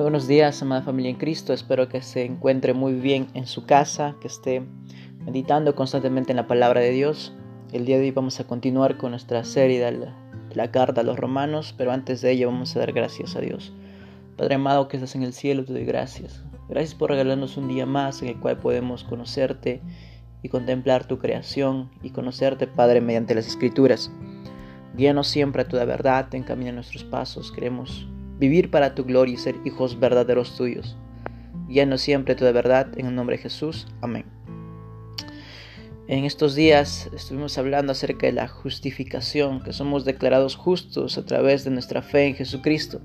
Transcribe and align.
Muy 0.00 0.04
buenos 0.04 0.26
días, 0.26 0.62
amada 0.62 0.80
familia 0.80 1.10
en 1.10 1.18
Cristo. 1.18 1.52
Espero 1.52 1.90
que 1.90 2.00
se 2.00 2.24
encuentre 2.24 2.72
muy 2.72 2.94
bien 2.94 3.26
en 3.34 3.46
su 3.46 3.66
casa, 3.66 4.16
que 4.18 4.28
esté 4.28 4.62
meditando 5.26 5.74
constantemente 5.74 6.32
en 6.32 6.36
la 6.36 6.46
palabra 6.46 6.80
de 6.80 6.90
Dios. 6.90 7.34
El 7.70 7.84
día 7.84 7.98
de 7.98 8.04
hoy 8.04 8.10
vamos 8.10 8.40
a 8.40 8.46
continuar 8.46 8.96
con 8.96 9.10
nuestra 9.10 9.44
serie 9.44 9.78
de 9.78 10.10
la, 10.54 10.70
carta 10.70 11.02
a 11.02 11.04
los 11.04 11.18
romanos, 11.18 11.74
pero 11.76 11.92
antes 11.92 12.22
de 12.22 12.30
ello 12.30 12.46
vamos 12.46 12.74
a 12.74 12.78
dar 12.78 12.94
gracias 12.94 13.36
a 13.36 13.40
Dios. 13.40 13.74
Padre 14.38 14.54
amado 14.54 14.88
que 14.88 14.96
estás 14.96 15.14
en 15.16 15.22
el 15.22 15.34
cielo, 15.34 15.66
te 15.66 15.74
doy 15.74 15.84
gracias. 15.84 16.46
Gracias 16.70 16.94
por 16.94 17.10
regalarnos 17.10 17.58
un 17.58 17.68
día 17.68 17.84
más 17.84 18.22
en 18.22 18.28
el 18.28 18.40
cual 18.40 18.56
podemos 18.56 19.04
conocerte 19.04 19.82
y 20.42 20.48
contemplar 20.48 21.04
tu 21.04 21.18
creación 21.18 21.90
y 22.02 22.08
conocerte, 22.08 22.66
Padre, 22.66 23.02
mediante 23.02 23.34
las 23.34 23.46
escrituras. 23.46 24.10
Guíanos 24.96 25.28
siempre 25.28 25.60
a 25.60 25.68
tu 25.68 25.76
verdad, 25.76 26.34
encamina 26.34 26.72
nuestros 26.72 27.04
pasos. 27.04 27.52
Queremos 27.52 28.08
vivir 28.40 28.70
para 28.70 28.94
tu 28.94 29.04
gloria 29.04 29.34
y 29.34 29.36
ser 29.36 29.56
hijos 29.64 30.00
verdaderos 30.00 30.56
tuyos. 30.56 30.96
Guíanos 31.68 32.00
siempre 32.00 32.34
tu 32.34 32.44
verdad, 32.44 32.88
en 32.98 33.06
el 33.06 33.14
nombre 33.14 33.36
de 33.36 33.42
Jesús. 33.42 33.86
Amén. 34.00 34.24
En 36.08 36.24
estos 36.24 36.54
días 36.56 37.08
estuvimos 37.14 37.58
hablando 37.58 37.92
acerca 37.92 38.26
de 38.26 38.32
la 38.32 38.48
justificación, 38.48 39.62
que 39.62 39.72
somos 39.74 40.04
declarados 40.04 40.56
justos 40.56 41.18
a 41.18 41.24
través 41.24 41.64
de 41.64 41.70
nuestra 41.70 42.02
fe 42.02 42.26
en 42.26 42.34
Jesucristo. 42.34 43.00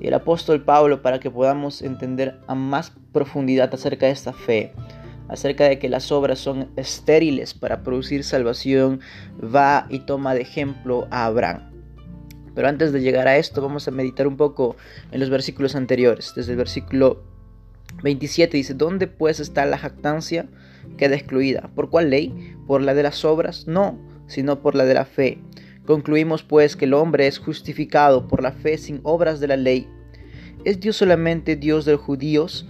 Y 0.00 0.06
el 0.06 0.14
apóstol 0.14 0.64
Pablo, 0.64 1.02
para 1.02 1.18
que 1.18 1.30
podamos 1.30 1.82
entender 1.82 2.38
a 2.46 2.54
más 2.54 2.92
profundidad 3.12 3.74
acerca 3.74 4.06
de 4.06 4.12
esta 4.12 4.32
fe, 4.32 4.72
acerca 5.28 5.68
de 5.68 5.78
que 5.80 5.88
las 5.88 6.12
obras 6.12 6.38
son 6.38 6.70
estériles 6.76 7.52
para 7.52 7.82
producir 7.82 8.22
salvación, 8.22 9.00
va 9.42 9.86
y 9.90 9.98
toma 9.98 10.34
de 10.34 10.42
ejemplo 10.42 11.08
a 11.10 11.26
Abraham. 11.26 11.67
Pero 12.54 12.68
antes 12.68 12.92
de 12.92 13.00
llegar 13.00 13.28
a 13.28 13.36
esto, 13.36 13.62
vamos 13.62 13.88
a 13.88 13.90
meditar 13.90 14.26
un 14.26 14.36
poco 14.36 14.76
en 15.12 15.20
los 15.20 15.30
versículos 15.30 15.74
anteriores. 15.74 16.32
Desde 16.34 16.52
el 16.52 16.58
versículo 16.58 17.22
27 18.02 18.56
dice, 18.56 18.74
¿dónde 18.74 19.06
pues 19.06 19.40
está 19.40 19.66
la 19.66 19.78
jactancia? 19.78 20.46
Queda 20.96 21.16
excluida. 21.16 21.70
¿Por 21.74 21.90
cuál 21.90 22.10
ley? 22.10 22.56
¿Por 22.66 22.82
la 22.82 22.94
de 22.94 23.02
las 23.02 23.24
obras? 23.24 23.66
No, 23.66 23.98
sino 24.26 24.60
por 24.60 24.74
la 24.74 24.84
de 24.84 24.94
la 24.94 25.04
fe. 25.04 25.38
Concluimos 25.84 26.42
pues 26.42 26.76
que 26.76 26.84
el 26.84 26.94
hombre 26.94 27.26
es 27.26 27.38
justificado 27.38 28.28
por 28.28 28.42
la 28.42 28.52
fe 28.52 28.78
sin 28.78 29.00
obras 29.02 29.40
de 29.40 29.48
la 29.48 29.56
ley. 29.56 29.88
¿Es 30.64 30.80
Dios 30.80 30.96
solamente 30.96 31.56
Dios 31.56 31.84
de 31.84 31.92
los 31.92 32.00
judíos? 32.00 32.68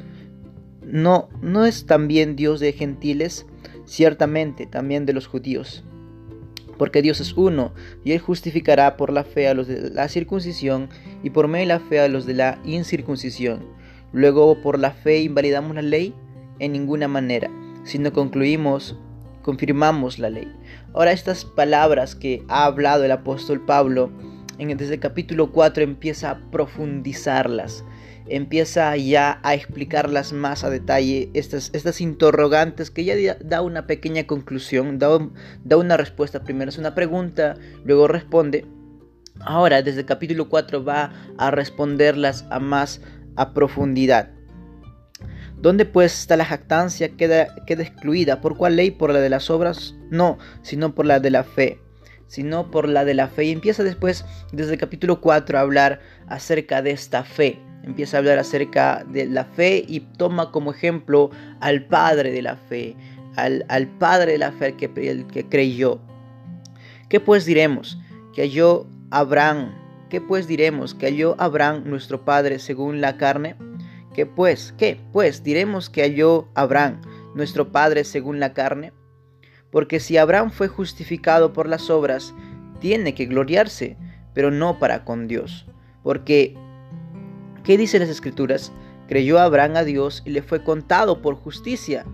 No, 0.83 1.29
no 1.43 1.67
es 1.67 1.87
también 1.87 2.37
Dios 2.37 2.61
de 2.61 2.73
gentiles, 2.73 3.45
ciertamente 3.87 4.67
también 4.67 5.05
de 5.05 5.15
los 5.15 5.27
judíos. 5.27 5.85
Porque 6.79 7.03
Dios 7.03 7.21
es 7.21 7.35
uno, 7.35 7.75
y 8.05 8.13
Él 8.13 8.21
justificará 8.21 8.97
por 8.97 9.13
la 9.13 9.25
fe 9.25 9.49
a 9.49 9.55
los 9.55 9.67
de 9.67 9.91
la 9.91 10.09
circuncisión 10.09 10.89
y 11.23 11.31
por 11.31 11.49
medio 11.49 11.67
de 11.69 11.75
la 11.75 11.81
fe 11.81 12.01
a 12.01 12.09
los 12.09 12.25
de 12.25 12.35
la 12.35 12.59
incircuncisión. 12.65 13.67
Luego, 14.13 14.63
por 14.63 14.79
la 14.79 14.93
fe 14.93 15.19
invalidamos 15.21 15.75
la 15.75 15.83
ley 15.83 16.15
en 16.61 16.73
ninguna 16.73 17.09
manera, 17.09 17.51
sino 17.85 18.13
concluimos, 18.13 18.97
confirmamos 19.43 20.19
la 20.19 20.31
ley. 20.31 20.51
Ahora 20.95 21.13
estas 21.13 21.45
palabras 21.45 22.15
que 22.15 22.43
ha 22.49 22.65
hablado 22.65 23.05
el 23.05 23.13
apóstol 23.13 23.61
Pablo, 23.65 24.11
en, 24.59 24.77
desde 24.77 24.95
el 24.95 25.01
capítulo 25.01 25.53
4 25.53 25.83
empieza 25.83 26.31
a 26.31 26.51
profundizarlas 26.51 27.85
empieza 28.31 28.97
ya 28.97 29.41
a 29.43 29.55
explicarlas 29.55 30.33
más 30.33 30.65
a 30.65 30.71
detalle, 30.71 31.31
estas, 31.35 31.71
estas 31.73 32.01
interrogantes 32.01 32.91
que 32.91 33.05
ya 33.05 33.37
da 33.41 33.63
una 33.63 33.87
pequeña 33.87 34.27
conclusión, 34.27 34.99
da, 34.99 35.19
da 35.65 35.77
una 35.77 35.97
respuesta. 35.97 36.43
Primero 36.43 36.69
es 36.69 36.79
una 36.79 36.95
pregunta, 36.95 37.57
luego 37.85 38.09
responde. 38.09 38.67
Ahora, 39.41 39.83
desde 39.83 40.01
el 40.01 40.07
capítulo 40.07 40.49
4 40.49 40.85
va 40.85 41.13
a 41.37 41.51
responderlas 41.51 42.45
a 42.51 42.59
más 42.59 43.01
a 43.37 43.55
profundidad. 43.55 44.31
¿Dónde 45.61 45.85
pues 45.85 46.21
está 46.21 46.37
la 46.37 46.45
jactancia? 46.45 47.17
Queda, 47.17 47.49
queda 47.67 47.83
excluida. 47.83 48.41
¿Por 48.41 48.57
cuál 48.57 48.77
ley? 48.77 48.93
¿Por 48.93 49.13
la 49.13 49.21
de 49.21 49.29
las 49.29 49.51
obras? 49.51 49.97
No, 50.11 50.39
sino 50.63 50.95
por 50.95 51.07
la 51.07 51.19
de 51.19 51.31
la 51.31 51.45
fe. 51.45 51.81
Sino 52.29 52.71
por 52.71 52.89
la 52.89 53.05
de 53.05 53.15
la 53.15 53.27
fe. 53.27 53.45
Y 53.45 53.51
empieza 53.51 53.83
después, 53.83 54.25
desde 54.53 54.75
el 54.75 54.79
capítulo 54.79 55.21
4, 55.21 55.59
a 55.59 55.63
hablar 55.63 56.01
acerca 56.29 56.83
de 56.83 56.93
esta 56.93 57.25
fe 57.25 57.59
empieza 57.89 58.17
a 58.17 58.21
hablar 58.21 58.39
acerca 58.39 59.05
de 59.09 59.27
la 59.27 59.45
fe 59.45 59.85
y 59.87 60.01
toma 60.01 60.53
como 60.53 60.73
ejemplo 60.73 61.31
al 61.61 61.85
padre 61.85 62.31
de 62.33 62.43
la 62.43 62.57
fe, 62.57 62.97
al, 63.37 63.89
padre 63.99 64.33
de 64.33 64.39
la 64.39 64.53
fe 64.53 64.75
que, 64.75 64.91
el 65.11 65.27
que 65.27 65.47
creyó. 65.47 66.01
¿Qué 67.09 67.21
pues 67.21 67.47
diremos? 67.47 67.99
Que 68.35 68.43
halló 68.43 68.87
Abraham. 69.11 69.75
¿Qué 70.11 70.21
pues 70.21 70.47
diremos? 70.47 70.95
Que 70.95 71.07
halló 71.07 71.35
Abraham 71.39 71.85
nuestro 71.87 72.25
padre 72.25 72.59
según 72.59 73.01
la 73.01 73.17
carne. 73.17 73.57
¿Qué 74.15 74.27
pues? 74.27 74.75
¿Qué? 74.77 75.01
Pues 75.13 75.43
diremos 75.43 75.89
que 75.89 76.03
halló 76.03 76.49
Abraham 76.55 77.01
nuestro 77.35 77.73
padre 77.73 78.05
según 78.05 78.41
la 78.41 78.53
carne. 78.53 78.93
Porque 79.71 80.01
si 80.01 80.17
Abraham 80.17 80.51
fue 80.51 80.69
justificado 80.69 81.53
por 81.53 81.69
las 81.69 81.91
obras, 81.91 82.35
tiene 82.81 83.15
que 83.15 83.27
gloriarse, 83.27 83.97
pero 84.35 84.51
no 84.51 84.79
para 84.79 85.05
con 85.05 85.29
Dios. 85.29 85.67
Porque 86.03 86.57
¿Qué 87.69 87.77
dicen 87.77 88.01
las 88.01 88.09
escrituras? 88.09 88.73
Creyó 89.09 89.39
Abraham 89.39 89.77
a 89.77 89.85
Dios 89.85 90.23
y 90.25 90.31
le 90.31 90.41
fue 90.41 90.65
contado 90.65 91.21
por 91.21 91.35
justicia. 91.35 92.07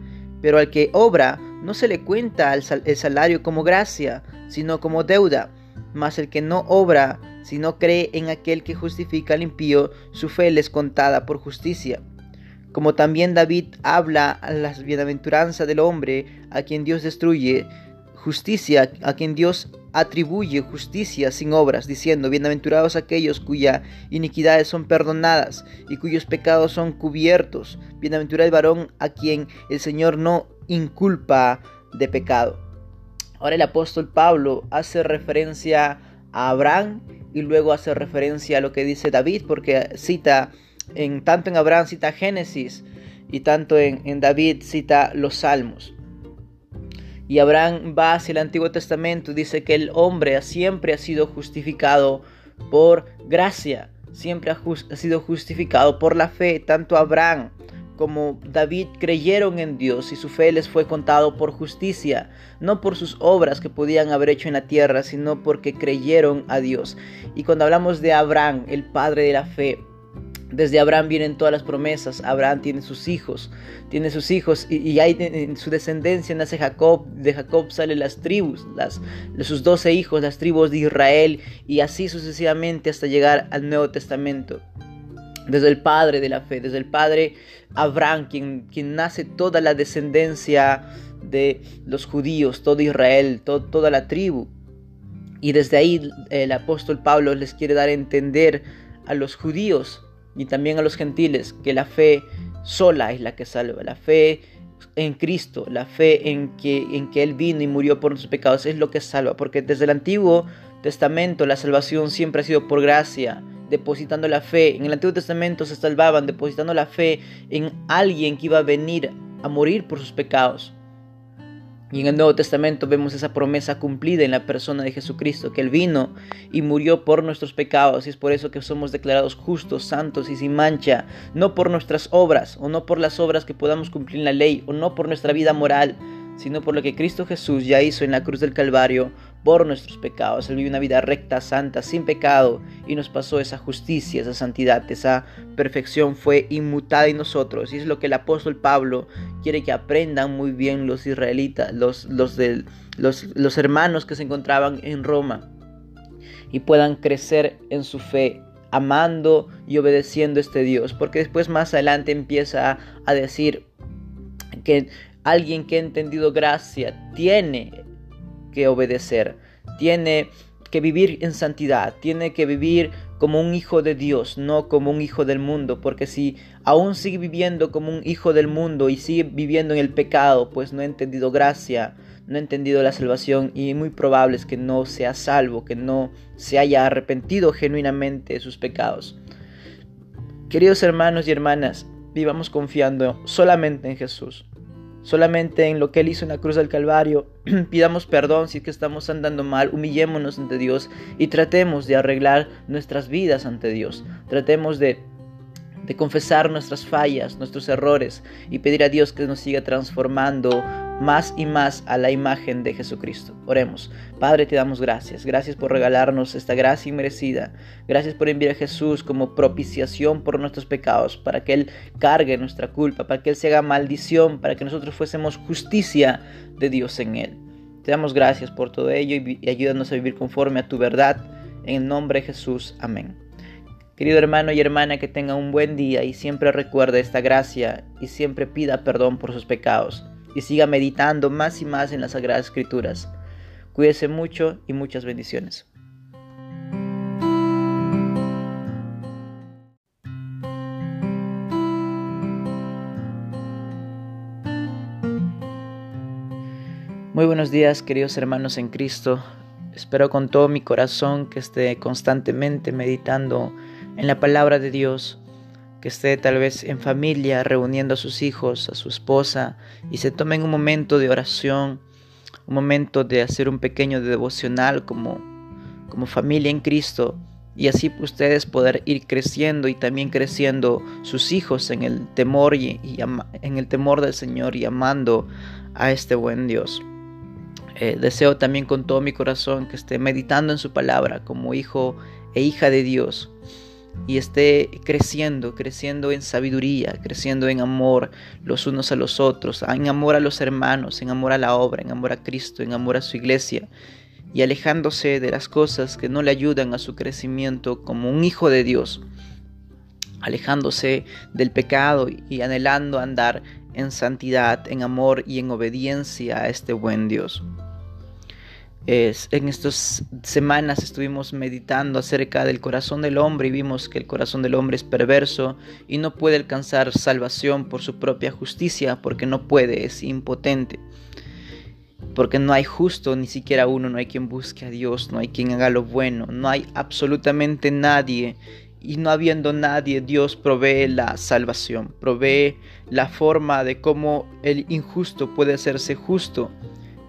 Pero 0.42 0.58
al 0.58 0.68
que 0.68 0.90
obra 0.92 1.38
no 1.62 1.74
se 1.74 1.86
le 1.86 2.00
cuenta 2.00 2.52
el 2.54 2.96
salario 2.96 3.40
como 3.44 3.62
gracia, 3.62 4.24
sino 4.48 4.80
como 4.80 5.04
deuda. 5.04 5.50
Mas 5.92 6.18
el 6.18 6.28
que 6.28 6.42
no 6.42 6.64
obra, 6.66 7.20
sino 7.44 7.78
cree 7.78 8.10
en 8.14 8.30
aquel 8.30 8.64
que 8.64 8.74
justifica 8.74 9.34
al 9.34 9.42
impío, 9.42 9.92
su 10.10 10.28
fe 10.28 10.50
le 10.50 10.58
es 10.58 10.70
contada 10.70 11.24
por 11.24 11.38
justicia. 11.38 12.02
Como 12.74 12.96
también 12.96 13.34
David 13.34 13.76
habla 13.84 14.32
a 14.32 14.52
la 14.52 14.72
bienaventuranza 14.72 15.64
del 15.64 15.78
hombre 15.78 16.26
a 16.50 16.62
quien 16.62 16.82
Dios 16.82 17.04
destruye, 17.04 17.68
justicia 18.16 18.90
a 19.00 19.14
quien 19.14 19.36
Dios 19.36 19.70
atribuye 19.92 20.60
justicia 20.60 21.30
sin 21.30 21.52
obras, 21.52 21.86
diciendo, 21.86 22.30
bienaventurados 22.30 22.96
aquellos 22.96 23.38
cuyas 23.38 23.82
iniquidades 24.10 24.66
son 24.66 24.86
perdonadas 24.88 25.64
y 25.88 25.98
cuyos 25.98 26.26
pecados 26.26 26.72
son 26.72 26.90
cubiertos. 26.90 27.78
Bienaventurado 28.00 28.46
el 28.46 28.50
varón 28.50 28.92
a 28.98 29.10
quien 29.10 29.46
el 29.70 29.78
Señor 29.78 30.18
no 30.18 30.48
inculpa 30.66 31.60
de 31.92 32.08
pecado. 32.08 32.58
Ahora 33.38 33.54
el 33.54 33.62
apóstol 33.62 34.08
Pablo 34.08 34.64
hace 34.72 35.04
referencia 35.04 36.00
a 36.32 36.50
Abraham 36.50 37.02
y 37.32 37.42
luego 37.42 37.72
hace 37.72 37.94
referencia 37.94 38.58
a 38.58 38.60
lo 38.60 38.72
que 38.72 38.84
dice 38.84 39.12
David, 39.12 39.44
porque 39.46 39.90
cita 39.94 40.50
en 40.94 41.22
tanto 41.22 41.50
en 41.50 41.56
Abraham 41.56 41.86
cita 41.86 42.12
Génesis 42.12 42.84
y 43.30 43.40
tanto 43.40 43.78
en, 43.78 44.02
en 44.04 44.20
David 44.20 44.62
cita 44.62 45.12
los 45.14 45.34
Salmos. 45.36 45.94
Y 47.26 47.38
Abraham 47.38 47.94
va 47.98 48.14
hacia 48.14 48.32
el 48.32 48.38
Antiguo 48.38 48.70
Testamento 48.70 49.30
y 49.30 49.34
dice 49.34 49.64
que 49.64 49.74
el 49.74 49.90
hombre 49.94 50.40
siempre 50.42 50.92
ha 50.92 50.98
sido 50.98 51.26
justificado 51.26 52.22
por 52.70 53.06
gracia, 53.26 53.90
siempre 54.12 54.50
ha, 54.50 54.96
sido 54.96 55.20
justificado 55.20 55.98
por 55.98 56.16
la 56.16 56.28
fe. 56.28 56.60
Tanto 56.60 56.96
Abraham 56.96 57.50
como 57.96 58.40
David 58.44 58.88
creyeron 58.98 59.58
en 59.58 59.78
Dios 59.78 60.12
y 60.12 60.16
su 60.16 60.28
fe 60.28 60.52
les 60.52 60.68
fue 60.68 60.86
contado 60.86 61.36
por 61.36 61.50
justicia, 61.50 62.30
no 62.60 62.80
por 62.80 62.96
sus 62.96 63.16
obras 63.20 63.60
que 63.60 63.70
podían 63.70 64.10
haber 64.10 64.28
hecho 64.28 64.48
en 64.48 64.54
la 64.54 64.66
tierra, 64.66 65.02
sino 65.02 65.42
porque 65.42 65.72
creyeron 65.72 66.44
a 66.48 66.60
Dios. 66.60 66.96
Y 67.34 67.44
cuando 67.44 67.64
hablamos 67.64 68.00
de 68.02 68.12
Abraham, 68.12 68.64
el 68.68 68.84
padre 68.84 69.22
de 69.22 69.32
la 69.32 69.46
fe, 69.46 69.78
desde 70.54 70.78
Abraham 70.78 71.08
vienen 71.08 71.36
todas 71.36 71.52
las 71.52 71.62
promesas. 71.62 72.22
Abraham 72.24 72.62
tiene 72.62 72.82
sus 72.82 73.08
hijos, 73.08 73.50
tiene 73.90 74.10
sus 74.10 74.30
hijos 74.30 74.66
y, 74.70 74.98
hay 75.00 75.16
en 75.18 75.56
su 75.56 75.70
descendencia 75.70 76.34
nace 76.34 76.58
Jacob. 76.58 77.06
De 77.06 77.34
Jacob 77.34 77.70
salen 77.70 77.98
las 77.98 78.18
tribus, 78.18 78.66
sus 79.40 79.62
doce 79.62 79.92
hijos, 79.92 80.22
las 80.22 80.38
tribus 80.38 80.70
de 80.70 80.78
Israel 80.78 81.40
y 81.66 81.80
así 81.80 82.08
sucesivamente 82.08 82.90
hasta 82.90 83.06
llegar 83.06 83.48
al 83.50 83.68
Nuevo 83.68 83.90
Testamento. 83.90 84.60
Desde 85.48 85.68
el 85.68 85.82
padre 85.82 86.20
de 86.20 86.28
la 86.28 86.40
fe, 86.40 86.60
desde 86.60 86.78
el 86.78 86.86
padre 86.86 87.34
Abraham, 87.74 88.28
quien, 88.30 88.66
quien 88.72 88.94
nace 88.94 89.24
toda 89.24 89.60
la 89.60 89.74
descendencia 89.74 90.86
de 91.22 91.62
los 91.86 92.06
judíos, 92.06 92.62
todo 92.62 92.80
Israel, 92.80 93.40
toda 93.44 93.90
la 93.90 94.08
tribu. 94.08 94.48
Y 95.40 95.52
desde 95.52 95.76
ahí 95.76 96.10
el 96.30 96.52
apóstol 96.52 97.02
Pablo 97.02 97.34
les 97.34 97.52
quiere 97.52 97.74
dar 97.74 97.90
a 97.90 97.92
entender 97.92 98.62
a 99.06 99.12
los 99.12 99.36
judíos 99.36 100.04
y 100.36 100.46
también 100.46 100.78
a 100.78 100.82
los 100.82 100.96
gentiles 100.96 101.54
que 101.64 101.72
la 101.72 101.84
fe 101.84 102.22
sola 102.62 103.12
es 103.12 103.20
la 103.20 103.36
que 103.36 103.44
salva, 103.44 103.82
la 103.82 103.94
fe 103.94 104.40
en 104.96 105.14
Cristo, 105.14 105.66
la 105.68 105.86
fe 105.86 106.30
en 106.30 106.56
que, 106.56 106.86
en 106.96 107.10
que 107.10 107.22
Él 107.22 107.34
vino 107.34 107.62
y 107.62 107.66
murió 107.66 108.00
por 108.00 108.12
nuestros 108.12 108.30
pecados 108.30 108.66
es 108.66 108.76
lo 108.76 108.90
que 108.90 109.00
salva, 109.00 109.36
porque 109.36 109.62
desde 109.62 109.84
el 109.84 109.90
Antiguo 109.90 110.46
Testamento 110.82 111.46
la 111.46 111.56
salvación 111.56 112.10
siempre 112.10 112.42
ha 112.42 112.44
sido 112.44 112.68
por 112.68 112.82
gracia, 112.82 113.42
depositando 113.70 114.28
la 114.28 114.40
fe. 114.40 114.76
En 114.76 114.84
el 114.84 114.92
Antiguo 114.92 115.14
Testamento 115.14 115.64
se 115.64 115.76
salvaban 115.76 116.26
depositando 116.26 116.74
la 116.74 116.86
fe 116.86 117.20
en 117.50 117.72
alguien 117.88 118.36
que 118.36 118.46
iba 118.46 118.58
a 118.58 118.62
venir 118.62 119.10
a 119.42 119.48
morir 119.48 119.86
por 119.86 119.98
sus 119.98 120.12
pecados. 120.12 120.74
Y 121.94 122.00
en 122.00 122.08
el 122.08 122.16
Nuevo 122.16 122.34
Testamento 122.34 122.88
vemos 122.88 123.14
esa 123.14 123.32
promesa 123.32 123.78
cumplida 123.78 124.24
en 124.24 124.32
la 124.32 124.46
persona 124.46 124.82
de 124.82 124.90
Jesucristo, 124.90 125.52
que 125.52 125.60
Él 125.60 125.70
vino 125.70 126.10
y 126.50 126.60
murió 126.60 127.04
por 127.04 127.22
nuestros 127.22 127.52
pecados, 127.52 128.08
y 128.08 128.10
es 128.10 128.16
por 128.16 128.32
eso 128.32 128.50
que 128.50 128.62
somos 128.62 128.90
declarados 128.90 129.36
justos, 129.36 129.84
santos 129.84 130.28
y 130.28 130.34
sin 130.34 130.56
mancha, 130.56 131.04
no 131.34 131.54
por 131.54 131.70
nuestras 131.70 132.08
obras, 132.10 132.58
o 132.60 132.68
no 132.68 132.84
por 132.84 132.98
las 132.98 133.20
obras 133.20 133.44
que 133.44 133.54
podamos 133.54 133.90
cumplir 133.90 134.18
en 134.18 134.24
la 134.24 134.32
ley, 134.32 134.64
o 134.66 134.72
no 134.72 134.96
por 134.96 135.06
nuestra 135.06 135.32
vida 135.32 135.52
moral, 135.52 135.94
sino 136.36 136.60
por 136.60 136.74
lo 136.74 136.82
que 136.82 136.94
Cristo 136.94 137.26
Jesús 137.26 137.64
ya 137.64 137.82
hizo 137.82 138.04
en 138.04 138.10
la 138.10 138.24
cruz 138.24 138.40
del 138.40 138.52
Calvario 138.54 139.12
por 139.44 139.66
nuestros 139.66 139.98
pecados. 139.98 140.48
Él 140.48 140.56
vivió 140.56 140.70
una 140.70 140.78
vida 140.78 141.00
recta, 141.00 141.40
santa, 141.40 141.82
sin 141.82 142.04
pecado, 142.04 142.60
y 142.86 142.96
nos 142.96 143.08
pasó 143.08 143.40
esa 143.40 143.58
justicia, 143.58 144.22
esa 144.22 144.34
santidad, 144.34 144.90
esa 144.90 145.26
perfección 145.54 146.16
fue 146.16 146.46
inmutada 146.50 147.06
en 147.06 147.18
nosotros. 147.18 147.72
Y 147.72 147.76
es 147.76 147.86
lo 147.86 147.98
que 147.98 148.06
el 148.06 148.14
apóstol 148.14 148.56
Pablo 148.56 149.06
quiere 149.42 149.62
que 149.62 149.72
aprendan 149.72 150.36
muy 150.36 150.52
bien 150.52 150.86
los 150.86 151.06
israelitas, 151.06 151.72
los, 151.72 152.06
los, 152.06 152.38
los, 152.96 153.24
los 153.34 153.58
hermanos 153.58 154.06
que 154.06 154.16
se 154.16 154.22
encontraban 154.22 154.80
en 154.82 155.04
Roma, 155.04 155.50
y 156.50 156.60
puedan 156.60 156.96
crecer 156.96 157.58
en 157.70 157.84
su 157.84 157.98
fe 157.98 158.40
amando 158.70 159.48
y 159.68 159.78
obedeciendo 159.78 160.38
a 160.38 160.40
este 160.40 160.62
Dios, 160.62 160.94
porque 160.94 161.20
después 161.20 161.48
más 161.48 161.74
adelante 161.74 162.12
empieza 162.12 162.78
a 163.06 163.14
decir 163.14 163.66
que 164.64 164.88
alguien 165.24 165.66
que 165.66 165.76
ha 165.76 165.80
entendido 165.80 166.32
gracia 166.32 167.10
tiene 167.14 167.84
que 168.52 168.68
obedecer, 168.68 169.36
tiene 169.78 170.30
que 170.70 170.80
vivir 170.80 171.18
en 171.22 171.32
santidad, 171.32 171.94
tiene 172.00 172.32
que 172.32 172.46
vivir 172.46 172.90
como 173.18 173.40
un 173.40 173.54
hijo 173.54 173.82
de 173.82 173.94
Dios, 173.94 174.38
no 174.38 174.68
como 174.68 174.90
un 174.90 175.00
hijo 175.00 175.24
del 175.24 175.38
mundo, 175.38 175.80
porque 175.80 176.06
si 176.06 176.36
aún 176.62 176.94
sigue 176.94 177.18
viviendo 177.18 177.70
como 177.70 177.90
un 177.90 178.02
hijo 178.04 178.32
del 178.32 178.48
mundo 178.48 178.88
y 178.88 178.96
sigue 178.96 179.22
viviendo 179.22 179.74
en 179.74 179.80
el 179.80 179.90
pecado, 179.90 180.50
pues 180.50 180.72
no 180.72 180.82
ha 180.82 180.84
entendido 180.84 181.30
gracia, 181.30 181.96
no 182.26 182.36
ha 182.36 182.40
entendido 182.40 182.82
la 182.82 182.92
salvación 182.92 183.50
y 183.54 183.72
muy 183.74 183.90
probable 183.90 184.36
es 184.36 184.46
que 184.46 184.56
no 184.56 184.84
sea 184.84 185.14
salvo, 185.14 185.64
que 185.64 185.76
no 185.76 186.12
se 186.36 186.58
haya 186.58 186.86
arrepentido 186.86 187.52
genuinamente 187.52 188.34
de 188.34 188.40
sus 188.40 188.58
pecados. 188.58 189.18
Queridos 190.48 190.82
hermanos 190.82 191.26
y 191.26 191.30
hermanas, 191.30 191.86
vivamos 192.14 192.50
confiando 192.50 193.20
solamente 193.24 193.88
en 193.88 193.96
Jesús 193.96 194.44
solamente 195.04 195.66
en 195.66 195.78
lo 195.78 195.92
que 195.92 196.00
Él 196.00 196.08
hizo 196.08 196.24
en 196.24 196.30
la 196.30 196.38
cruz 196.38 196.56
del 196.56 196.68
Calvario. 196.68 197.26
Pidamos 197.70 198.06
perdón 198.06 198.48
si 198.48 198.58
es 198.58 198.64
que 198.64 198.70
estamos 198.70 199.08
andando 199.08 199.44
mal, 199.44 199.70
humillémonos 199.72 200.38
ante 200.40 200.58
Dios 200.58 200.90
y 201.18 201.28
tratemos 201.28 201.86
de 201.86 201.94
arreglar 201.94 202.48
nuestras 202.66 203.08
vidas 203.08 203.46
ante 203.46 203.68
Dios. 203.68 204.04
Tratemos 204.28 204.80
de 204.80 204.98
de 205.86 205.96
confesar 205.96 206.50
nuestras 206.50 206.86
fallas, 206.86 207.36
nuestros 207.36 207.68
errores 207.68 208.22
y 208.50 208.58
pedir 208.58 208.82
a 208.82 208.88
Dios 208.88 209.12
que 209.12 209.26
nos 209.26 209.40
siga 209.40 209.62
transformando 209.62 210.62
más 211.00 211.34
y 211.36 211.44
más 211.46 211.82
a 211.86 211.98
la 211.98 212.10
imagen 212.10 212.62
de 212.62 212.74
Jesucristo. 212.74 213.34
Oremos. 213.46 213.90
Padre, 214.18 214.46
te 214.46 214.56
damos 214.56 214.80
gracias. 214.80 215.26
Gracias 215.26 215.56
por 215.56 215.72
regalarnos 215.72 216.34
esta 216.34 216.54
gracia 216.54 216.90
inmerecida. 216.90 217.52
Gracias 217.88 218.14
por 218.14 218.28
enviar 218.28 218.52
a 218.52 218.56
Jesús 218.56 219.02
como 219.02 219.34
propiciación 219.34 220.22
por 220.22 220.38
nuestros 220.38 220.66
pecados, 220.66 221.16
para 221.16 221.44
que 221.44 221.54
Él 221.54 221.70
cargue 221.98 222.38
nuestra 222.38 222.68
culpa, 222.68 223.06
para 223.06 223.22
que 223.22 223.30
Él 223.30 223.36
se 223.36 223.48
haga 223.48 223.62
maldición, 223.62 224.40
para 224.40 224.56
que 224.56 224.64
nosotros 224.64 224.94
fuésemos 224.94 225.36
justicia 225.36 226.20
de 226.58 226.70
Dios 226.70 226.98
en 227.00 227.16
Él. 227.16 227.38
Te 227.82 227.90
damos 227.90 228.14
gracias 228.14 228.50
por 228.50 228.72
todo 228.72 228.90
ello 228.90 229.16
y 229.16 229.48
ayúdanos 229.48 229.92
a 229.92 229.96
vivir 229.96 230.14
conforme 230.14 230.60
a 230.60 230.68
tu 230.68 230.78
verdad. 230.78 231.22
En 231.64 231.82
el 231.82 231.88
nombre 231.88 232.20
de 232.20 232.26
Jesús. 232.26 232.74
Amén. 232.78 233.23
Querido 233.96 234.18
hermano 234.18 234.50
y 234.50 234.58
hermana, 234.60 234.98
que 234.98 235.06
tenga 235.06 235.36
un 235.36 235.52
buen 235.52 235.76
día 235.76 236.02
y 236.02 236.14
siempre 236.14 236.50
recuerde 236.50 236.98
esta 236.98 237.20
gracia 237.20 237.84
y 238.00 238.08
siempre 238.08 238.48
pida 238.48 238.82
perdón 238.82 239.18
por 239.18 239.32
sus 239.32 239.46
pecados 239.46 240.04
y 240.34 240.40
siga 240.40 240.66
meditando 240.66 241.30
más 241.30 241.62
y 241.62 241.64
más 241.64 241.92
en 241.92 242.00
las 242.00 242.10
Sagradas 242.10 242.46
Escrituras. 242.46 243.08
Cuídese 243.72 244.08
mucho 244.08 244.60
y 244.66 244.72
muchas 244.72 245.04
bendiciones. 245.04 245.68
Muy 257.12 257.26
buenos 257.26 257.52
días 257.52 257.84
queridos 257.84 258.16
hermanos 258.16 258.58
en 258.58 258.70
Cristo. 258.70 259.22
Espero 259.72 260.10
con 260.10 260.28
todo 260.28 260.48
mi 260.48 260.62
corazón 260.62 261.30
que 261.30 261.38
esté 261.38 261.76
constantemente 261.76 262.72
meditando 262.72 263.52
en 263.96 264.06
la 264.06 264.20
palabra 264.20 264.58
de 264.58 264.70
Dios, 264.70 265.18
que 265.80 265.88
esté 265.88 266.16
tal 266.16 266.38
vez 266.38 266.64
en 266.64 266.80
familia 266.80 267.44
reuniendo 267.44 267.94
a 267.94 267.98
sus 267.98 268.22
hijos, 268.22 268.68
a 268.68 268.74
su 268.74 268.88
esposa, 268.88 269.58
y 269.90 269.98
se 269.98 270.10
tomen 270.10 270.42
un 270.42 270.50
momento 270.50 270.98
de 270.98 271.10
oración, 271.10 271.80
un 272.46 272.54
momento 272.54 273.04
de 273.04 273.22
hacer 273.22 273.48
un 273.48 273.58
pequeño 273.58 274.00
devocional 274.00 274.84
como, 274.84 275.20
como 275.90 276.06
familia 276.06 276.50
en 276.50 276.60
Cristo, 276.60 277.18
y 277.56 277.68
así 277.68 277.92
ustedes 278.00 278.46
poder 278.46 278.82
ir 278.84 279.06
creciendo 279.06 279.68
y 279.68 279.74
también 279.74 280.10
creciendo 280.10 280.82
sus 281.02 281.30
hijos 281.32 281.70
en 281.70 281.82
el 281.84 282.08
temor 282.14 282.54
y, 282.54 282.80
en 283.42 283.58
el 283.58 283.68
temor 283.68 284.00
del 284.00 284.14
Señor 284.14 284.56
y 284.56 284.64
amando 284.64 285.28
a 285.74 285.92
este 285.92 286.16
buen 286.16 286.48
Dios. 286.48 286.82
Eh, 287.76 287.96
deseo 288.00 288.38
también 288.38 288.64
con 288.64 288.86
todo 288.86 289.00
mi 289.00 289.12
corazón 289.12 289.68
que 289.68 289.76
esté 289.76 289.98
meditando 289.98 290.52
en 290.52 290.58
su 290.58 290.72
palabra 290.72 291.24
como 291.24 291.54
hijo 291.54 291.96
e 292.34 292.40
hija 292.40 292.70
de 292.70 292.82
Dios 292.82 293.30
y 294.06 294.18
esté 294.18 294.70
creciendo, 294.84 295.54
creciendo 295.54 296.12
en 296.12 296.22
sabiduría, 296.22 296.98
creciendo 297.02 297.48
en 297.48 297.60
amor 297.60 298.10
los 298.44 298.66
unos 298.66 298.92
a 298.92 298.96
los 298.96 299.20
otros, 299.20 299.64
en 299.66 299.88
amor 299.88 300.14
a 300.14 300.20
los 300.20 300.40
hermanos, 300.40 301.00
en 301.00 301.10
amor 301.10 301.32
a 301.32 301.38
la 301.38 301.54
obra, 301.56 301.82
en 301.82 301.90
amor 301.90 302.12
a 302.12 302.22
Cristo, 302.22 302.62
en 302.62 302.72
amor 302.72 302.96
a 302.96 303.02
su 303.02 303.16
iglesia, 303.16 303.68
y 304.34 304.42
alejándose 304.42 305.20
de 305.20 305.30
las 305.30 305.48
cosas 305.48 305.96
que 305.96 306.08
no 306.08 306.22
le 306.22 306.30
ayudan 306.30 306.74
a 306.74 306.78
su 306.78 306.94
crecimiento 306.94 307.82
como 307.82 308.10
un 308.10 308.24
hijo 308.24 308.50
de 308.50 308.64
Dios, 308.64 309.00
alejándose 310.20 311.04
del 311.32 311.50
pecado 311.50 312.08
y 312.28 312.40
anhelando 312.42 312.98
andar 312.98 313.42
en 313.74 313.90
santidad, 313.90 314.66
en 314.68 314.82
amor 314.82 315.24
y 315.26 315.38
en 315.38 315.50
obediencia 315.50 316.42
a 316.42 316.48
este 316.48 316.72
buen 316.72 317.08
Dios 317.08 317.42
en 318.86 319.48
estas 319.48 320.04
semanas 320.22 320.82
estuvimos 320.82 321.32
meditando 321.32 321.98
acerca 321.98 322.44
del 322.44 322.60
corazón 322.60 323.00
del 323.00 323.16
hombre 323.16 323.48
y 323.48 323.50
vimos 323.50 323.88
que 323.88 323.98
el 323.98 324.06
corazón 324.06 324.42
del 324.42 324.54
hombre 324.54 324.76
es 324.76 324.84
perverso 324.84 325.56
y 325.88 325.96
no 325.96 326.14
puede 326.14 326.36
alcanzar 326.36 326.92
salvación 326.92 327.70
por 327.70 327.80
su 327.80 327.98
propia 327.98 328.30
justicia 328.30 329.00
porque 329.00 329.24
no 329.24 329.48
puede, 329.48 329.86
es 329.86 330.02
impotente. 330.02 330.78
Porque 332.14 332.38
no 332.38 332.52
hay 332.52 332.64
justo, 332.64 333.16
ni 333.16 333.26
siquiera 333.26 333.66
uno, 333.66 333.88
no 333.88 333.96
hay 333.96 334.06
quien 334.06 334.28
busque 334.28 334.66
a 334.66 334.70
Dios, 334.70 335.10
no 335.10 335.18
hay 335.18 335.28
quien 335.28 335.52
haga 335.52 335.70
lo 335.70 335.82
bueno, 335.82 336.26
no 336.26 336.48
hay 336.48 336.66
absolutamente 336.74 337.70
nadie. 337.70 338.36
Y 338.80 338.98
no 338.98 339.08
habiendo 339.08 339.54
nadie, 339.54 340.02
Dios 340.02 340.36
provee 340.36 340.88
la 340.88 341.16
salvación, 341.16 341.94
provee 342.00 342.58
la 342.90 343.08
forma 343.08 343.64
de 343.64 343.80
cómo 343.80 344.28
el 344.42 344.66
injusto 344.68 345.34
puede 345.34 345.54
hacerse 345.54 345.94
justo 345.94 346.50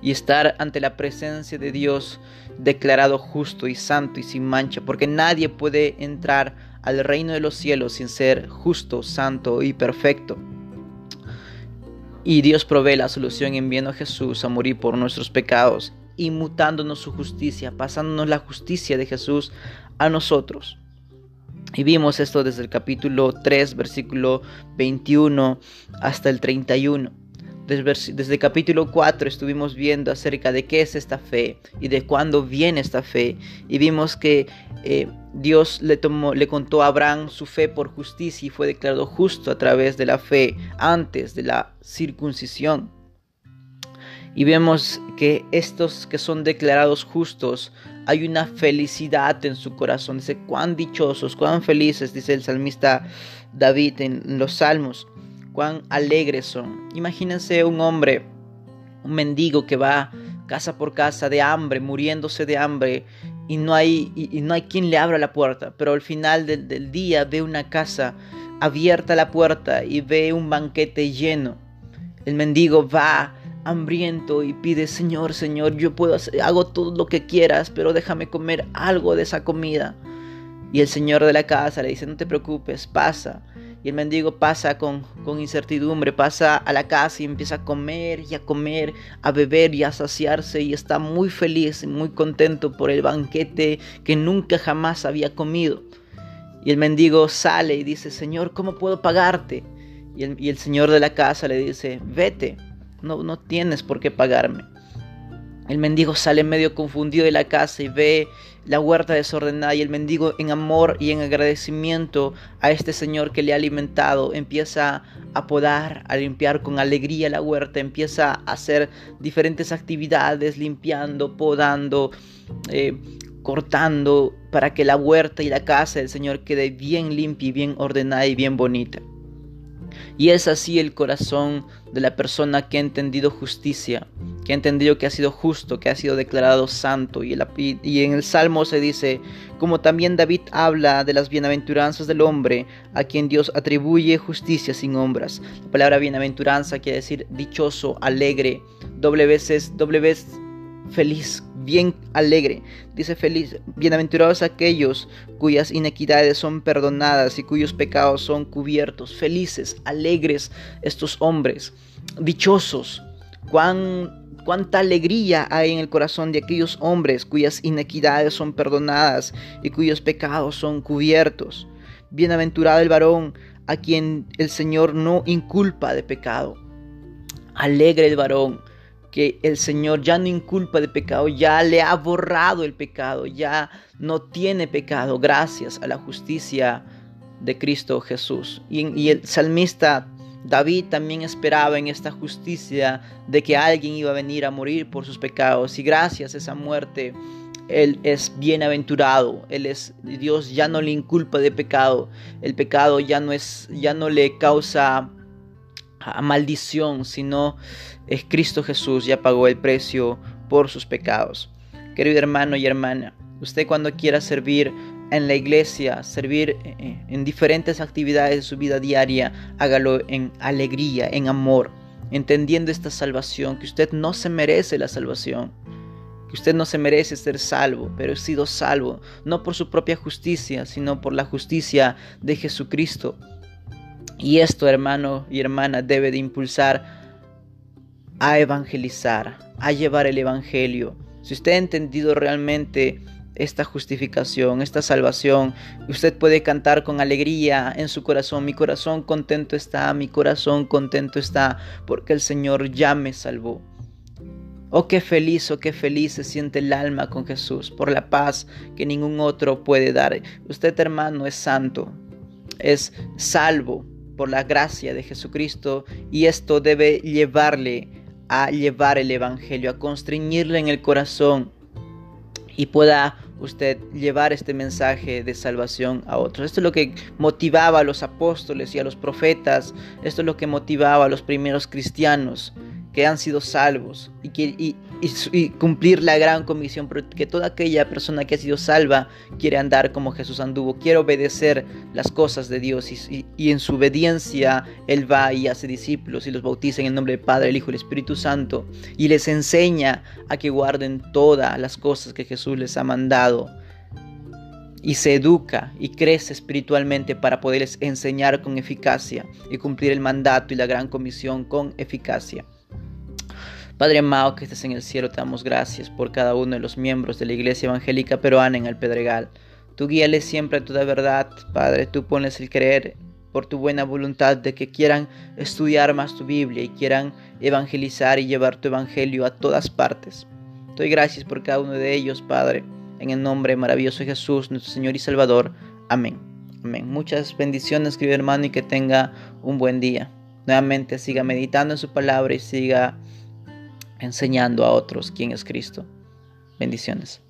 y 0.05 0.11
estar 0.11 0.53
ante 0.59 0.79
la 0.79 0.97
presencia 0.97 1.57
de 1.57 1.71
Dios 1.71 2.19
declarado 2.59 3.17
justo 3.17 3.67
y 3.67 3.73
santo 3.73 4.19
y 4.19 4.23
sin 4.23 4.45
mancha, 4.45 4.81
porque 4.81 5.07
nadie 5.07 5.49
puede 5.49 5.95
entrar 5.97 6.55
al 6.83 7.03
reino 7.03 7.33
de 7.33 7.39
los 7.39 7.55
cielos 7.55 7.93
sin 7.93 8.07
ser 8.07 8.47
justo, 8.47 9.01
santo 9.01 9.63
y 9.63 9.73
perfecto. 9.73 10.37
Y 12.23 12.43
Dios 12.43 12.65
provee 12.65 12.97
la 12.97 13.09
solución 13.09 13.55
enviando 13.55 13.89
a 13.89 13.93
Jesús 13.93 14.45
a 14.45 14.47
morir 14.49 14.79
por 14.79 14.95
nuestros 14.95 15.31
pecados, 15.31 15.91
inmutándonos 16.17 16.99
su 16.99 17.11
justicia, 17.11 17.71
pasándonos 17.71 18.29
la 18.29 18.37
justicia 18.37 18.99
de 18.99 19.07
Jesús 19.07 19.51
a 19.97 20.09
nosotros. 20.09 20.77
Y 21.73 21.83
vimos 21.83 22.19
esto 22.19 22.43
desde 22.43 22.61
el 22.61 22.69
capítulo 22.69 23.33
3, 23.33 23.75
versículo 23.75 24.43
21 24.77 25.59
hasta 25.99 26.29
el 26.29 26.39
31. 26.41 27.24
Desde, 27.65 28.37
capítulo 28.37 28.91
4 28.91 29.27
estuvimos 29.27 29.73
viendo 29.73 30.11
acerca 30.11 30.51
de 30.51 30.65
qué 30.65 30.81
es 30.81 30.93
esta 30.93 31.17
fe 31.17 31.57
y 31.81 31.87
de 31.87 32.05
cuándo 32.05 32.43
viene 32.43 32.79
esta 32.79 33.01
fe. 33.01 33.37
Y 33.67 33.79
vimos 33.79 34.15
que 34.15 34.45
eh, 34.83 35.07
Dios 35.33 35.81
le, 35.81 35.99
le 36.35 36.47
contó 36.47 36.83
a 36.83 36.87
Abraham 36.87 37.29
su 37.29 37.47
fe 37.47 37.67
por 37.67 37.89
justicia 37.89 38.45
y 38.45 38.49
fue 38.51 38.67
declarado 38.67 39.07
justo 39.07 39.49
a 39.49 39.57
través 39.57 39.97
de 39.97 40.05
la 40.05 40.19
fe 40.19 40.55
antes 40.77 41.33
de 41.33 41.41
la 41.41 41.73
circuncisión. 41.81 42.91
Y 44.35 44.43
vemos 44.43 45.01
que 45.17 45.43
estos 45.51 46.05
que 46.05 46.19
son 46.19 46.43
declarados 46.43 47.03
justos, 47.03 47.71
hay 48.05 48.27
una 48.27 48.45
felicidad 48.45 49.43
en 49.43 49.55
su 49.55 49.75
corazón. 49.75 50.17
Dice, 50.17 50.37
cuán 50.45 50.75
dichosos, 50.75 51.35
cuán 51.35 51.63
felices, 51.63 52.13
dice 52.13 52.35
el 52.35 52.43
salmista 52.43 53.07
David 53.53 54.01
en 54.01 54.37
los 54.37 54.53
salmos 54.53 55.07
cuán 55.55 55.83
alegres 55.89 56.45
son. 56.45 56.89
Imagínense 56.93 57.63
un 57.63 57.79
hombre, 57.79 58.25
un 59.03 59.13
mendigo 59.13 59.65
que 59.65 59.77
va 59.77 60.11
casa 60.47 60.77
por 60.77 60.93
casa 60.93 61.29
de 61.29 61.41
hambre, 61.41 61.79
muriéndose 61.79 62.45
de 62.45 62.57
hambre, 62.57 63.05
y 63.47 63.57
no 63.57 63.73
hay, 63.73 64.11
y, 64.15 64.41
no 64.41 64.53
hay 64.53 64.63
quien 64.63 64.89
le 64.89 64.97
abra 64.97 65.17
la 65.17 65.31
puerta, 65.31 65.73
pero 65.77 65.93
al 65.93 66.01
final 66.01 66.45
del, 66.45 66.67
del 66.67 66.91
día 66.91 67.23
ve 67.23 67.41
una 67.41 67.69
casa 67.69 68.13
abierta 68.59 69.15
la 69.15 69.31
puerta 69.31 69.83
y 69.83 70.01
ve 70.01 70.33
un 70.33 70.49
banquete 70.49 71.11
lleno. 71.11 71.55
El 72.25 72.35
mendigo 72.35 72.87
va 72.87 73.33
hambriento 73.63 74.43
y 74.43 74.53
pide, 74.53 74.87
Señor, 74.87 75.33
Señor, 75.33 75.77
yo 75.77 75.95
puedo 75.95 76.15
hacer, 76.15 76.41
hago 76.41 76.67
todo 76.67 76.95
lo 76.95 77.05
que 77.05 77.25
quieras, 77.25 77.69
pero 77.69 77.93
déjame 77.93 78.29
comer 78.29 78.65
algo 78.73 79.15
de 79.15 79.23
esa 79.23 79.43
comida. 79.43 79.95
Y 80.73 80.81
el 80.81 80.87
Señor 80.89 81.23
de 81.23 81.31
la 81.31 81.43
casa 81.43 81.81
le 81.81 81.89
dice, 81.89 82.05
no 82.05 82.17
te 82.17 82.25
preocupes, 82.25 82.87
pasa. 82.87 83.41
Y 83.85 83.89
el 83.89 83.93
mendigo 83.93 84.39
pasa 84.39 84.79
con, 84.79 85.03
con, 85.23 85.39
incertidumbre, 85.39 86.11
pasa 86.11 86.57
a 86.57 86.73
la 86.73 86.87
casa 86.87 87.21
y 87.21 87.25
empieza 87.25 87.53
a 87.53 87.63
comer 87.63 88.23
y 88.27 88.33
a 88.33 88.39
comer, 88.39 88.95
a 89.21 89.31
beber 89.31 89.75
y 89.75 89.83
a 89.83 89.91
saciarse 89.91 90.59
y 90.63 90.73
está 90.73 90.97
muy 90.97 91.29
feliz 91.29 91.83
y 91.83 91.87
muy 91.87 92.09
contento 92.09 92.71
por 92.71 92.89
el 92.89 93.03
banquete 93.03 93.77
que 94.03 94.15
nunca 94.15 94.57
jamás 94.57 95.05
había 95.05 95.35
comido. 95.35 95.83
Y 96.63 96.71
el 96.71 96.77
mendigo 96.77 97.29
sale 97.29 97.75
y 97.75 97.83
dice, 97.83 98.09
Señor, 98.09 98.53
¿cómo 98.53 98.79
puedo 98.79 99.03
pagarte? 99.03 99.63
Y 100.15 100.23
el, 100.23 100.35
y 100.39 100.49
el 100.49 100.57
Señor 100.57 100.89
de 100.89 100.99
la 100.99 101.13
casa 101.13 101.47
le 101.47 101.59
dice, 101.59 101.99
vete, 102.03 102.57
no, 103.03 103.21
no 103.21 103.37
tienes 103.37 103.83
por 103.83 103.99
qué 103.99 104.09
pagarme. 104.09 104.63
El 105.67 105.79
mendigo 105.79 106.15
sale 106.15 106.43
medio 106.43 106.75
confundido 106.75 107.25
de 107.25 107.31
la 107.31 107.45
casa 107.45 107.81
y 107.81 107.87
ve 107.87 108.27
la 108.65 108.79
huerta 108.79 109.13
desordenada 109.13 109.73
y 109.73 109.81
el 109.81 109.89
mendigo 109.89 110.33
en 110.37 110.51
amor 110.51 110.97
y 110.99 111.11
en 111.11 111.21
agradecimiento 111.21 112.33
a 112.61 112.71
este 112.71 112.93
Señor 112.93 113.31
que 113.31 113.43
le 113.43 113.53
ha 113.53 113.55
alimentado 113.55 114.33
empieza 114.33 115.03
a 115.33 115.47
podar, 115.47 116.03
a 116.07 116.17
limpiar 116.17 116.61
con 116.61 116.79
alegría 116.79 117.29
la 117.29 117.41
huerta, 117.41 117.79
empieza 117.79 118.41
a 118.45 118.53
hacer 118.53 118.89
diferentes 119.19 119.71
actividades, 119.71 120.57
limpiando, 120.57 121.35
podando, 121.35 122.11
eh, 122.69 122.95
cortando, 123.41 124.33
para 124.51 124.73
que 124.73 124.85
la 124.85 124.97
huerta 124.97 125.43
y 125.43 125.49
la 125.49 125.65
casa 125.65 125.99
del 125.99 126.09
Señor 126.09 126.41
quede 126.41 126.69
bien 126.69 127.15
limpia 127.15 127.49
y 127.49 127.51
bien 127.51 127.75
ordenada 127.77 128.25
y 128.25 128.35
bien 128.35 128.55
bonita. 128.57 129.01
Y 130.17 130.29
es 130.29 130.47
así 130.47 130.79
el 130.79 130.93
corazón 130.93 131.65
de 131.91 131.99
la 132.01 132.15
persona 132.15 132.69
que 132.69 132.77
ha 132.77 132.81
entendido 132.81 133.29
justicia, 133.29 134.07
que 134.45 134.53
ha 134.53 134.55
entendido 134.55 134.97
que 134.97 135.05
ha 135.05 135.09
sido 135.09 135.31
justo, 135.31 135.79
que 135.79 135.89
ha 135.89 135.95
sido 135.95 136.15
declarado 136.15 136.67
santo. 136.67 137.23
Y, 137.23 137.33
en 137.33 138.13
el 138.13 138.23
Salmo 138.23 138.63
se 138.63 138.79
dice, 138.79 139.19
como 139.59 139.81
también 139.81 140.15
David 140.15 140.41
habla 140.51 141.03
de 141.03 141.13
las 141.13 141.29
bienaventuranzas 141.29 142.07
del 142.07 142.21
hombre, 142.21 142.65
a 142.93 143.03
quien 143.03 143.27
Dios 143.27 143.51
atribuye 143.55 144.17
justicia 144.17 144.73
sin 144.73 144.95
hombras. 144.95 145.41
La 145.65 145.71
palabra 145.71 145.97
bienaventuranza 145.97 146.79
quiere 146.79 146.97
decir 146.97 147.27
dichoso, 147.29 147.97
alegre, 148.01 148.61
doble 148.99 149.25
veces, 149.25 149.75
doble 149.75 149.99
vez 149.99 150.27
feliz, 150.89 151.43
bien 151.63 151.95
alegre. 152.13 152.61
Dice 152.93 153.15
feliz, 153.15 153.57
bienaventurados 153.75 154.41
aquellos 154.41 155.07
cuyas 155.37 155.71
inequidades 155.71 156.37
son 156.37 156.61
perdonadas 156.61 157.39
y 157.39 157.43
cuyos 157.43 157.73
pecados 157.73 158.21
son 158.21 158.45
cubiertos. 158.45 159.15
Felices, 159.15 159.77
alegres 159.85 160.51
estos 160.81 161.17
hombres, 161.19 161.73
dichosos. 162.19 163.01
Cuán, 163.49 164.37
cuánta 164.45 164.79
alegría 164.79 165.47
hay 165.51 165.71
en 165.71 165.79
el 165.79 165.89
corazón 165.89 166.31
de 166.31 166.39
aquellos 166.39 166.77
hombres 166.81 167.25
cuyas 167.25 167.59
inequidades 167.63 168.33
son 168.33 168.53
perdonadas 168.53 169.33
y 169.63 169.69
cuyos 169.69 170.01
pecados 170.01 170.55
son 170.55 170.81
cubiertos. 170.81 171.67
Bienaventurado 172.11 172.79
el 172.79 172.89
varón 172.89 173.33
a 173.67 173.77
quien 173.77 174.27
el 174.37 174.49
Señor 174.49 174.93
no 174.93 175.23
inculpa 175.25 175.93
de 175.93 176.03
pecado. 176.03 176.55
Alegre 177.55 178.07
el 178.07 178.15
varón 178.15 178.61
que 179.15 179.39
el 179.43 179.55
Señor 179.55 180.01
ya 180.01 180.17
no 180.17 180.27
inculpa 180.27 180.81
de 180.81 180.89
pecado, 180.89 181.29
ya 181.29 181.63
le 181.63 181.81
ha 181.81 181.95
borrado 181.95 182.65
el 182.65 182.73
pecado, 182.73 183.25
ya 183.25 183.69
no 183.97 184.21
tiene 184.21 184.67
pecado 184.67 185.19
gracias 185.19 185.79
a 185.81 185.87
la 185.87 185.97
justicia 185.97 186.83
de 187.39 187.57
Cristo 187.57 188.01
Jesús. 188.01 188.61
Y, 188.69 189.07
el 189.07 189.25
salmista 189.25 190.09
David 190.43 190.87
también 190.89 191.21
esperaba 191.21 191.79
en 191.79 191.87
esta 191.87 192.11
justicia 192.11 193.03
de 193.29 193.41
que 193.41 193.55
alguien 193.55 193.93
iba 193.93 194.11
a 194.11 194.13
venir 194.13 194.43
a 194.43 194.51
morir 194.51 194.89
por 194.89 195.05
sus 195.05 195.17
pecados. 195.17 195.79
Y 195.79 195.83
gracias 195.83 196.35
a 196.35 196.37
esa 196.37 196.53
muerte 196.53 197.13
él 197.69 198.01
es 198.03 198.33
bienaventurado, 198.37 199.45
él 199.47 199.65
es 199.65 199.93
Dios 200.03 200.51
ya 200.53 200.67
no 200.67 200.81
le 200.81 200.91
inculpa 200.91 201.37
de 201.37 201.51
pecado, 201.51 202.09
el 202.41 202.53
pecado 202.53 202.99
ya 202.99 203.21
no 203.21 203.31
es 203.31 203.69
ya 203.71 203.93
no 203.93 204.09
le 204.09 204.37
causa 204.37 205.09
maldición, 206.21 207.05
sino 207.05 207.57
es 208.07 208.25
Cristo 208.27 208.63
Jesús, 208.63 209.05
ya 209.05 209.21
pagó 209.21 209.47
el 209.47 209.57
precio 209.57 210.19
por 210.49 210.69
sus 210.69 210.85
pecados. 210.85 211.49
Querido 211.95 212.17
hermano 212.17 212.55
y 212.55 212.65
hermana, 212.65 213.13
usted 213.41 213.67
cuando 213.67 213.93
quiera 213.95 214.21
servir 214.21 214.71
en 215.11 215.27
la 215.27 215.35
iglesia, 215.35 216.03
servir 216.03 216.57
eh, 216.63 217.05
en 217.07 217.23
diferentes 217.23 217.79
actividades 217.79 218.35
de 218.37 218.41
su 218.41 218.57
vida 218.57 218.79
diaria, 218.79 219.31
hágalo 219.57 220.01
en 220.07 220.31
alegría, 220.39 221.07
en 221.11 221.27
amor, 221.27 221.71
entendiendo 222.11 222.71
esta 222.71 222.89
salvación, 222.89 223.59
que 223.59 223.65
usted 223.65 223.91
no 223.91 224.13
se 224.13 224.29
merece 224.29 224.77
la 224.77 224.87
salvación, 224.87 225.51
que 226.27 226.33
usted 226.33 226.55
no 226.55 226.65
se 226.65 226.77
merece 226.77 227.15
ser 227.15 227.39
salvo, 227.39 227.91
pero 227.97 228.13
ha 228.13 228.17
sido 228.17 228.45
salvo, 228.45 228.99
no 229.25 229.43
por 229.43 229.53
su 229.53 229.69
propia 229.69 229.95
justicia, 229.95 230.65
sino 230.65 231.01
por 231.01 231.13
la 231.13 231.25
justicia 231.25 231.97
de 232.21 232.35
Jesucristo. 232.35 233.17
Y 234.17 234.39
esto, 234.39 234.67
hermano 234.67 235.25
y 235.29 235.39
hermana, 235.39 235.81
debe 235.81 236.11
de 236.11 236.17
impulsar 236.17 237.05
a 238.19 238.39
evangelizar, 238.39 239.37
a 239.57 239.71
llevar 239.71 240.07
el 240.07 240.17
Evangelio. 240.17 240.95
Si 241.21 241.33
usted 241.33 241.53
ha 241.53 241.57
entendido 241.57 242.15
realmente 242.15 243.01
esta 243.35 243.65
justificación, 243.65 244.61
esta 244.61 244.81
salvación, 244.81 245.53
usted 245.89 246.17
puede 246.17 246.41
cantar 246.41 246.83
con 246.83 247.01
alegría 247.01 247.73
en 247.75 247.89
su 247.89 248.03
corazón, 248.03 248.45
mi 248.45 248.53
corazón 248.53 249.03
contento 249.03 249.57
está, 249.57 249.93
mi 249.93 250.07
corazón 250.07 250.65
contento 250.65 251.19
está, 251.19 251.57
porque 251.85 252.13
el 252.13 252.21
Señor 252.21 252.71
ya 252.71 252.95
me 252.95 253.11
salvó. 253.11 253.61
Oh, 254.69 254.87
qué 254.87 255.01
feliz, 255.01 255.51
oh, 255.51 255.59
qué 255.59 255.73
feliz 255.73 256.13
se 256.13 256.23
siente 256.23 256.59
el 256.59 256.71
alma 256.71 257.09
con 257.09 257.25
Jesús, 257.25 257.71
por 257.71 257.91
la 257.91 258.09
paz 258.09 258.47
que 258.77 258.85
ningún 258.85 259.19
otro 259.19 259.63
puede 259.63 259.91
dar. 259.91 260.21
Usted, 260.47 260.79
hermano, 260.79 261.25
es 261.25 261.35
santo, 261.35 261.91
es 262.59 262.93
salvo 263.17 263.85
por 264.15 264.29
la 264.29 264.43
gracia 264.43 264.93
de 264.93 265.03
Jesucristo 265.03 265.85
y 266.11 266.25
esto 266.25 266.61
debe 266.61 266.99
llevarle 266.99 267.89
a 268.27 268.49
llevar 268.49 268.97
el 268.97 269.11
Evangelio, 269.11 269.69
a 269.69 269.79
constreñirle 269.79 270.59
en 270.59 270.67
el 270.67 270.81
corazón 270.81 271.51
y 272.57 272.67
pueda 272.67 273.17
usted 273.39 273.77
llevar 273.93 274.33
este 274.33 274.53
mensaje 274.53 275.23
de 275.23 275.33
salvación 275.33 276.03
a 276.07 276.17
otros. 276.17 276.45
Esto 276.45 276.61
es 276.61 276.63
lo 276.63 276.71
que 276.71 276.95
motivaba 277.17 277.79
a 277.79 277.83
los 277.83 278.01
apóstoles 278.01 278.73
y 278.73 278.79
a 278.79 278.83
los 278.83 278.95
profetas, 278.95 279.73
esto 280.03 280.21
es 280.21 280.25
lo 280.25 280.37
que 280.37 280.47
motivaba 280.47 281.05
a 281.05 281.09
los 281.09 281.21
primeros 281.21 281.67
cristianos 281.67 282.53
que 282.93 283.05
han 283.05 283.17
sido 283.17 283.41
salvos 283.41 284.09
y, 284.23 284.29
que, 284.29 284.55
y, 284.57 284.75
cumplir 285.59 286.01
la 286.01 286.17
gran 286.17 286.43
comisión, 286.43 286.87
porque 286.87 287.25
toda 287.25 287.47
aquella 287.47 287.89
persona 287.89 288.25
que 288.25 288.35
ha 288.35 288.37
sido 288.37 288.57
salva 288.57 289.07
quiere 289.39 289.57
andar 289.57 289.91
como 289.91 290.11
Jesús 290.11 290.39
anduvo, 290.39 290.77
quiere 290.77 290.97
obedecer 290.97 291.65
las 291.93 292.11
cosas 292.11 292.49
de 292.49 292.59
Dios 292.59 292.91
y, 292.91 293.25
en 293.37 293.59
su 293.59 293.75
obediencia 293.75 294.65
Él 294.87 295.11
va 295.11 295.33
y 295.33 295.47
hace 295.47 295.67
discípulos 295.67 296.27
y 296.27 296.31
los 296.31 296.41
bautiza 296.41 296.81
en 296.81 296.87
el 296.87 296.95
nombre 296.95 297.17
del 297.17 297.25
Padre, 297.25 297.49
el 297.49 297.57
Hijo 297.57 297.71
y 297.71 297.75
el 297.75 297.81
Espíritu 297.81 298.15
Santo 298.15 298.65
y 298.97 299.07
les 299.07 299.27
enseña 299.27 300.03
a 300.29 300.37
que 300.37 300.49
guarden 300.49 301.01
todas 301.13 301.59
las 301.59 301.77
cosas 301.77 302.13
que 302.13 302.25
Jesús 302.25 302.57
les 302.57 302.77
ha 302.77 302.83
mandado 302.83 303.49
y 304.81 304.95
se 304.95 305.15
educa 305.15 305.73
y 305.79 305.89
crece 305.89 306.31
espiritualmente 306.31 307.15
para 307.15 307.41
poderles 307.41 307.77
enseñar 307.81 308.41
con 308.41 308.57
eficacia 308.57 309.25
y 309.49 309.57
cumplir 309.57 309.91
el 309.91 309.99
mandato 309.99 310.53
y 310.53 310.57
la 310.57 310.67
gran 310.67 310.87
comisión 310.87 311.43
con 311.43 311.73
eficacia. 311.77 312.45
Padre 313.77 313.97
amado 313.97 314.35
que 314.35 314.45
estés 314.45 314.63
en 314.63 314.71
el 314.71 314.81
cielo, 314.81 315.09
te 315.09 315.17
damos 315.17 315.43
gracias 315.43 315.89
por 315.89 316.13
cada 316.13 316.33
uno 316.33 316.55
de 316.55 316.61
los 316.61 316.77
miembros 316.77 317.19
de 317.19 317.25
la 317.25 317.33
Iglesia 317.33 317.67
Evangélica 317.67 318.21
Peruana 318.21 318.57
en 318.57 318.67
el 318.67 318.77
Pedregal. 318.77 319.29
Tú 319.75 319.89
guíales 319.89 320.23
siempre 320.23 320.59
a 320.59 320.63
toda 320.63 320.85
verdad, 320.85 321.29
Padre, 321.51 321.85
tú 321.85 322.05
pones 322.05 322.39
el 322.39 322.49
creer 322.49 322.95
por 323.33 323.47
tu 323.47 323.57
buena 323.57 323.83
voluntad 323.83 324.37
de 324.37 324.55
que 324.55 324.71
quieran 324.71 325.09
estudiar 325.35 325.93
más 325.93 326.15
tu 326.15 326.25
Biblia 326.25 326.63
y 326.63 326.69
quieran 326.69 327.13
evangelizar 327.41 328.17
y 328.17 328.27
llevar 328.27 328.55
tu 328.55 328.69
Evangelio 328.69 329.25
a 329.25 329.35
todas 329.35 329.69
partes. 329.69 330.25
Doy 330.77 330.89
gracias 330.89 331.25
por 331.25 331.43
cada 331.43 331.59
uno 331.59 331.73
de 331.73 331.93
ellos, 331.93 332.21
Padre, 332.21 332.63
en 332.99 333.09
el 333.09 333.21
nombre 333.21 333.57
maravilloso 333.57 333.99
de 333.99 334.05
Jesús, 334.05 334.51
nuestro 334.51 334.71
Señor 334.71 334.95
y 334.95 334.99
Salvador. 334.99 335.51
Amén. 335.89 336.17
Amén. 336.63 336.87
Muchas 336.87 337.35
bendiciones, 337.35 337.97
querido 337.97 338.15
hermano, 338.15 338.45
y 338.45 338.51
que 338.51 338.61
tenga 338.61 339.11
un 339.41 339.57
buen 339.57 339.81
día. 339.81 340.09
Nuevamente 340.47 340.97
siga 340.97 341.25
meditando 341.25 341.73
en 341.73 341.77
su 341.77 341.91
palabra 341.91 342.33
y 342.33 342.39
siga 342.39 342.97
enseñando 343.99 344.65
a 344.65 344.71
otros 344.71 345.11
quién 345.11 345.31
es 345.31 345.43
Cristo. 345.43 345.85
Bendiciones. 346.59 347.24